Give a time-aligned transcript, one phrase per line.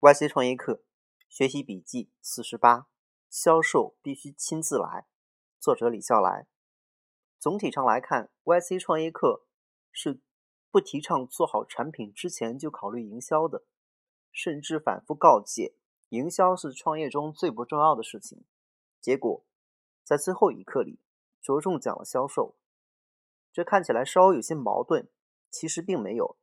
[0.00, 0.82] YC 创业课
[1.28, 2.88] 学习笔记四十八：
[3.28, 5.06] 销售必须亲自来。
[5.58, 6.46] 作者李笑来。
[7.38, 9.44] 总体上来看，YC 创业课
[9.92, 10.22] 是
[10.70, 13.66] 不提倡做好产品之前就考虑营销的，
[14.32, 15.74] 甚至反复告诫
[16.08, 18.46] 营销是创业中最不重要的事情。
[19.02, 19.44] 结果
[20.02, 20.98] 在最后一课里
[21.42, 22.56] 着重讲了销售，
[23.52, 25.10] 这看起来稍微有些矛盾，
[25.50, 26.38] 其实并没有。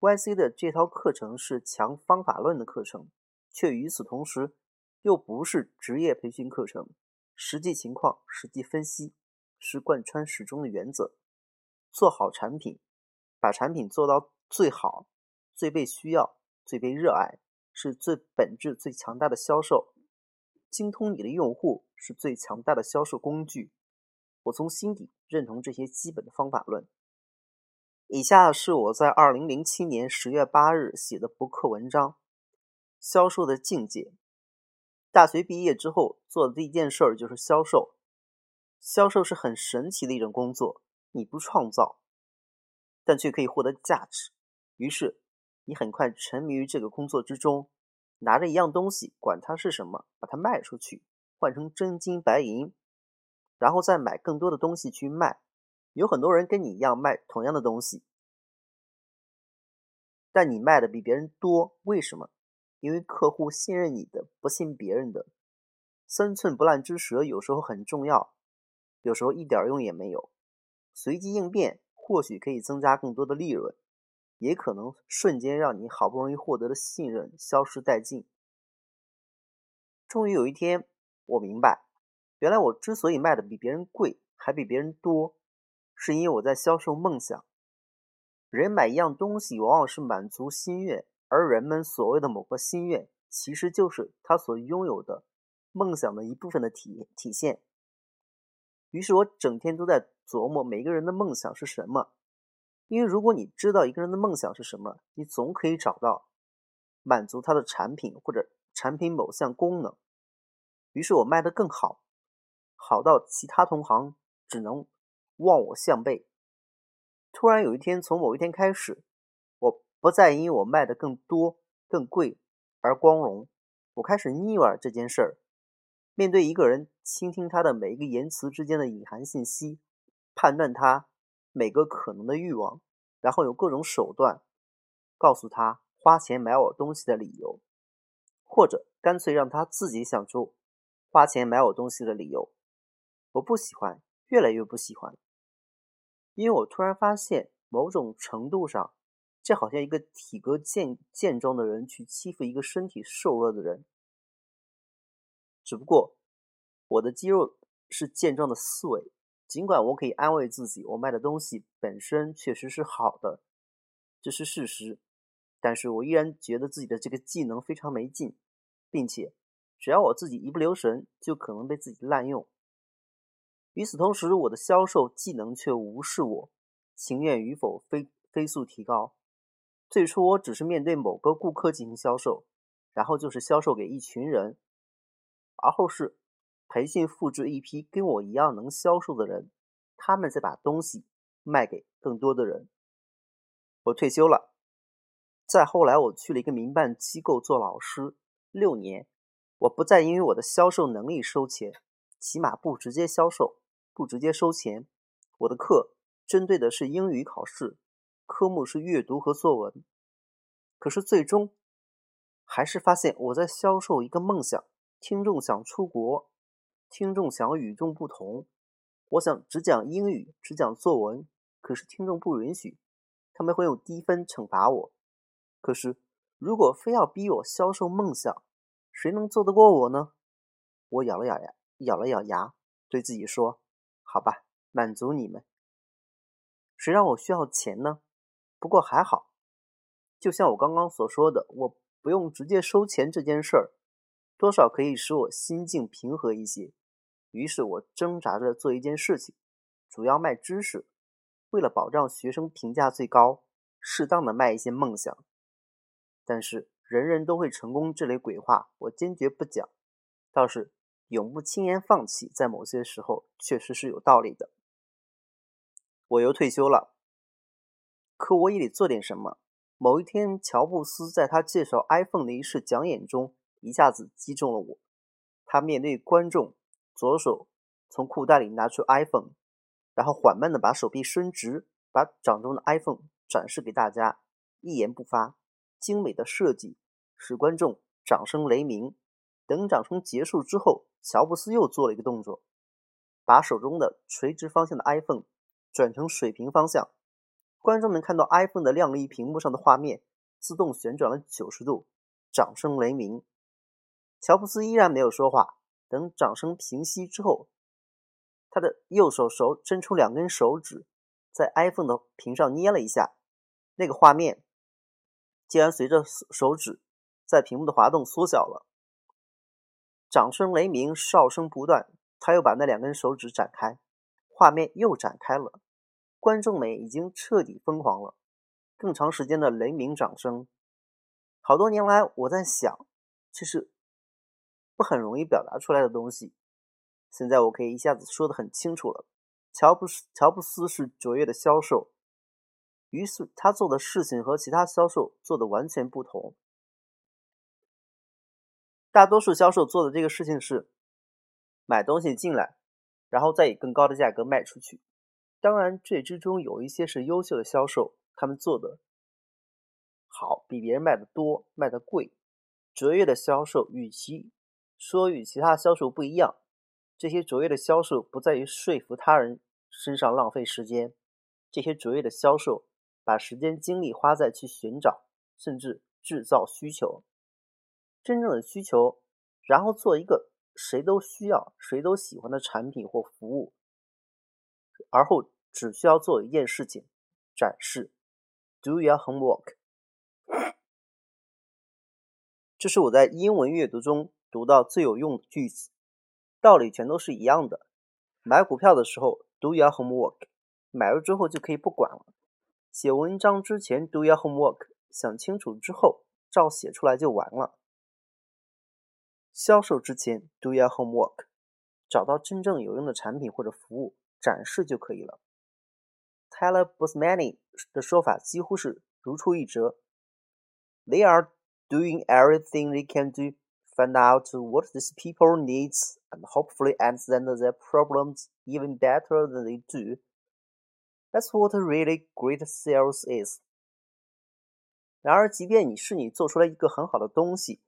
[0.00, 3.10] YC 的这套课程是强方法论的课程，
[3.50, 4.54] 却与此同时
[5.02, 6.88] 又不是职业培训课程。
[7.34, 9.12] 实际情况、实际分析
[9.58, 11.14] 是贯穿始终的原则。
[11.90, 12.78] 做好产品，
[13.40, 15.08] 把产品做到最好、
[15.56, 17.40] 最被需要、最被热爱，
[17.72, 19.92] 是最本质、最强大的销售。
[20.70, 23.72] 精通你的用户是最强大的销售工具。
[24.44, 26.86] 我从心底认同这些基本的方法论。
[28.10, 32.12] 以下是我在二零零七年十月八日写的博客文章
[32.98, 34.00] 《销售的境界》。
[35.12, 37.94] 大学毕业之后做的第一件事儿就是销售。
[38.80, 40.80] 销售是很神奇的一种工作，
[41.12, 41.98] 你不创造，
[43.04, 44.32] 但却可以获得价值。
[44.78, 45.20] 于是
[45.66, 47.68] 你很快沉迷于这个工作之中，
[48.20, 51.04] 拿着一样东西，管它是什么，把它卖出去，
[51.38, 52.72] 换成真金白银，
[53.58, 55.40] 然后再买更多的东西去卖。
[55.98, 58.04] 有很多人跟你一样卖同样的东西，
[60.30, 62.30] 但你卖的比别人多，为什么？
[62.78, 65.26] 因为客户信任你的，不信别人的。
[66.06, 68.32] 三寸不烂之舌有时候很重要，
[69.02, 70.30] 有时候一点用也没有。
[70.94, 73.74] 随机应变或许可以增加更多的利润，
[74.38, 78.24] 也可能瞬间让你好不容易获得的信任消失殆尽。
[80.06, 80.86] 终于有一天，
[81.26, 81.82] 我明白，
[82.38, 85.34] 原来我之所以卖的比别人贵，还比别人多。
[86.00, 87.44] 是因为我在销售梦想。
[88.50, 95.24] 人买一样东西，往往是满足心愿，而人们所谓的某个心愿，其实就是他所拥有的
[95.72, 97.60] 梦想的一部分的体体现。
[98.90, 102.12] 于是我整天都在琢磨每个人的梦想是什么。
[102.86, 106.28] 因为如果你知道一个人的梦想是什么，你总可以找到
[107.02, 109.94] 满足他的产品或者产品某项功能。
[110.92, 112.00] 于是我卖得更好，
[112.76, 114.14] 好到其他同行
[114.48, 114.86] 只能。
[115.38, 116.26] 望我项背。
[117.32, 119.02] 突然有一天，从某一天开始，
[119.58, 122.38] 我不再因我卖的更多、更贵
[122.80, 123.48] 而光荣。
[123.94, 125.38] 我开始腻歪这件事儿。
[126.14, 129.78] 面对一个人，倾听他的每一个言辞之间的隐含信息，
[130.34, 131.06] 判断他
[131.52, 132.80] 每个可能的欲望，
[133.20, 134.42] 然后有各种手段
[135.16, 137.60] 告诉他花钱买我东西的理由，
[138.44, 140.54] 或者干脆让他自己想出
[141.10, 142.50] 花钱买我东西的理由。
[143.32, 145.16] 我不喜欢，越来越不喜欢。
[146.38, 148.92] 因为我突然发现，某种程度上，
[149.42, 153.84] 这好像一个体格健健壮的人去欺负一个身体瘦弱的人。
[155.64, 156.14] 只不过，
[156.86, 157.56] 我的肌肉
[157.90, 159.10] 是健壮的思维，
[159.48, 163.40] 尽管我可以安慰自己，我卖的东西本身确实是好的，
[164.22, 165.00] 这是事实。
[165.58, 168.36] 但是我依然觉得自己的这个技能非常没劲，
[168.90, 169.34] 并且，
[169.80, 172.46] 只要我自己一不留神，就可能被自己滥用。
[173.78, 176.50] 与此同时，我的销售技能却无视我，
[176.96, 179.14] 情愿与否飞飞速提高。
[179.88, 182.44] 最初我只是面对某个顾客进行销售，
[182.92, 184.56] 然后就是销售给一群人，
[185.54, 186.16] 而后是
[186.68, 189.48] 培训复制一批跟我一样能销售的人，
[189.96, 191.04] 他们再把东西
[191.44, 192.68] 卖给更多的人。
[193.84, 194.50] 我退休了，
[195.46, 198.16] 再后来我去了一个民办机构做老师
[198.50, 199.06] 六年，
[199.58, 201.72] 我不再因为我的销售能力收钱，
[202.18, 203.54] 起码不直接销售。
[203.98, 204.86] 不直接收钱，
[205.38, 207.76] 我的课针对的是英语考试，
[208.26, 209.84] 科目是阅读和作文。
[210.78, 211.52] 可是最终
[212.44, 214.64] 还是发现我在销售一个梦想：
[215.00, 216.30] 听众想出国，
[216.88, 218.46] 听众想与众不同。
[219.08, 221.26] 我想只讲英语，只讲作文，
[221.60, 222.78] 可是听众不允许，
[223.34, 224.92] 他们会用低分惩罚我。
[225.60, 225.96] 可是
[226.38, 228.44] 如果非要逼我销售梦想，
[228.92, 230.12] 谁能做得过我呢？
[230.88, 232.54] 我咬了咬牙，咬了咬牙，
[232.88, 233.58] 对自己说。
[234.18, 234.42] 好吧，
[234.72, 235.44] 满足你们。
[236.76, 238.00] 谁让我需要钱呢？
[238.58, 239.30] 不过还好，
[240.18, 243.70] 就像我刚刚所说的，我不用直接收钱这件事儿，
[244.36, 246.72] 多少可以使我心境平和一些。
[247.30, 249.36] 于是我挣扎着做一件事情，
[249.88, 250.88] 主要卖知识，
[251.50, 253.44] 为了保障学生评价最高，
[253.78, 255.16] 适当的卖一些梦想。
[256.24, 259.68] 但是人人都会成功这类鬼话，我坚决不讲。
[260.32, 260.72] 倒是。
[261.08, 264.50] 永不轻言放弃，在某些时候确实是有道理的。
[266.08, 266.92] 我又退休了，
[268.16, 269.38] 可我也得做点什么。
[269.78, 274.78] 某一天，乔布斯在他介绍 iPhone 的一次讲演中，一下子击中了我。
[275.46, 276.54] 他面对观众，
[276.94, 277.46] 左手
[277.88, 279.30] 从裤袋里拿出 iPhone，
[279.94, 284.18] 然后缓慢地把手臂伸直，把掌中的 iPhone 展示给大家，
[284.60, 285.36] 一言不发。
[285.78, 286.76] 精美的设计
[287.16, 288.94] 使观众掌声雷鸣。
[289.48, 292.42] 等掌声结束之后，乔布斯又做了一个动作，
[293.24, 295.22] 把手中的垂直方向的 iPhone
[295.72, 296.90] 转成水平方向。
[297.56, 300.02] 观众们看到 iPhone 的亮丽屏幕上的画面
[300.38, 301.86] 自动旋转了九十度，
[302.30, 303.24] 掌声雷鸣。
[304.20, 305.54] 乔布斯依然没有说话。
[305.88, 307.48] 等掌声平息之后，
[308.50, 310.84] 他的右手手伸出两根手指，
[311.32, 313.14] 在 iPhone 的屏上捏了一下，
[313.76, 314.44] 那个画面
[315.46, 316.82] 竟然随着手指
[317.24, 318.66] 在屏幕的滑动缩小了。
[320.10, 321.90] 掌声雷鸣，哨声不断。
[322.20, 323.78] 他又把那两根手指展开，
[324.28, 325.60] 画面又展开了。
[326.18, 328.16] 观众们已经彻底疯狂了，
[328.76, 330.48] 更长时间的雷鸣掌声。
[331.40, 332.86] 好多年来，我在想，
[333.32, 333.70] 这是
[334.76, 336.32] 不很容易表达出来的东西。
[337.10, 339.06] 现在我可以一下子说的很清楚了。
[339.52, 341.90] 乔布斯，乔布斯是卓越的销售，
[342.90, 346.34] 于是他做的事情和其他销售做的完全不同。
[348.98, 350.68] 大多数销售做的这个事情是
[351.66, 352.56] 买东西进来，
[353.08, 354.80] 然后再以更高的价格卖出去。
[355.40, 358.80] 当然，这之中有一些是优秀的销售，他们做的
[360.08, 362.12] 好，比别人卖的多，卖的贵。
[362.74, 364.32] 卓越的销售，与其
[364.76, 366.34] 说与其他销售不一样，
[366.96, 369.38] 这些卓越的销售不在于说服他人
[369.70, 370.92] 身上浪费时间，
[371.52, 372.64] 这些卓越的销售
[373.04, 375.04] 把时间精力花在去寻找
[375.36, 377.04] 甚至制造需求，
[378.08, 379.02] 真正的需求，
[379.42, 383.52] 然后做一个谁都需要、谁都喜欢的产品或服务。
[384.88, 386.86] 而后只需要做一件事情，
[387.36, 387.92] 展示
[388.62, 389.56] ，do your homework。
[392.56, 395.68] 这是我在英文阅读中读到最有用的句子，
[396.40, 397.66] 道理全都是一样的。
[398.22, 400.28] 买股票的时候，do your homework，
[400.70, 402.06] 买了之后就可以不管了。
[402.72, 407.58] 写文章之前，do your homework，想清楚之后照写出来就完了。
[409.33, 411.25] 销售之前，do your homework，
[411.89, 413.95] 找到真正有用的产品或者服务。
[414.23, 415.19] 展示就可以了。
[416.29, 417.39] Tyler Bosmani
[417.73, 419.75] 的说法几乎是如出一辙。
[420.87, 421.33] They are
[421.67, 423.35] doing everything they can do,
[423.75, 429.61] find out what these people needs, and hopefully understand their problems even better than they
[429.67, 429.99] do.
[431.11, 433.41] That's what really great sales is.
[435.01, 437.59] 然而，即便你是你做出来一个很好的东西，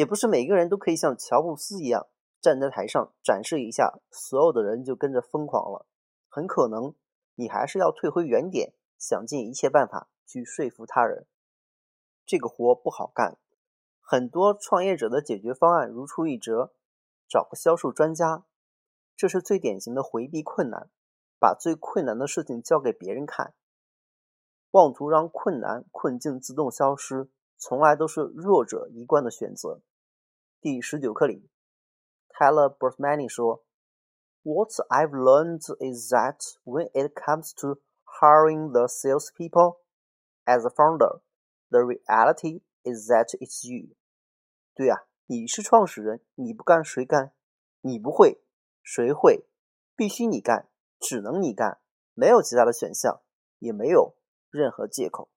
[0.00, 2.06] 也不是每个人都可以像乔布斯一样
[2.40, 5.86] 站在台上展示一下，所有的人就跟着疯狂了。
[6.26, 6.94] 很可能
[7.34, 11.26] 你还是要退回原点，想尽一切办法去说服他人。
[12.24, 13.36] 这个活不好干。
[14.00, 16.72] 很多创业者的解决方案如出一辙：
[17.28, 18.46] 找个销售专家。
[19.14, 20.88] 这是最典型的回避困难，
[21.38, 23.52] 把最困难的事情交给别人看，
[24.70, 29.82] 妄图让困难困境自动消失，从来都是弱者一贯的选择。
[30.62, 31.48] 第十九课里。
[32.28, 33.64] Tyler Bosmani 说
[34.42, 39.78] ：“What I've learned is that when it comes to hiring the salespeople,
[40.44, 41.22] as a founder,
[41.70, 43.96] the reality is that it's you。”
[44.76, 47.32] 对呀，你是创始人，你不干谁干？
[47.80, 48.42] 你不会，
[48.82, 49.46] 谁会？
[49.96, 50.68] 必须你干，
[50.98, 51.80] 只能你干，
[52.12, 53.22] 没有其他的选项，
[53.60, 54.14] 也没有
[54.50, 55.30] 任何借口。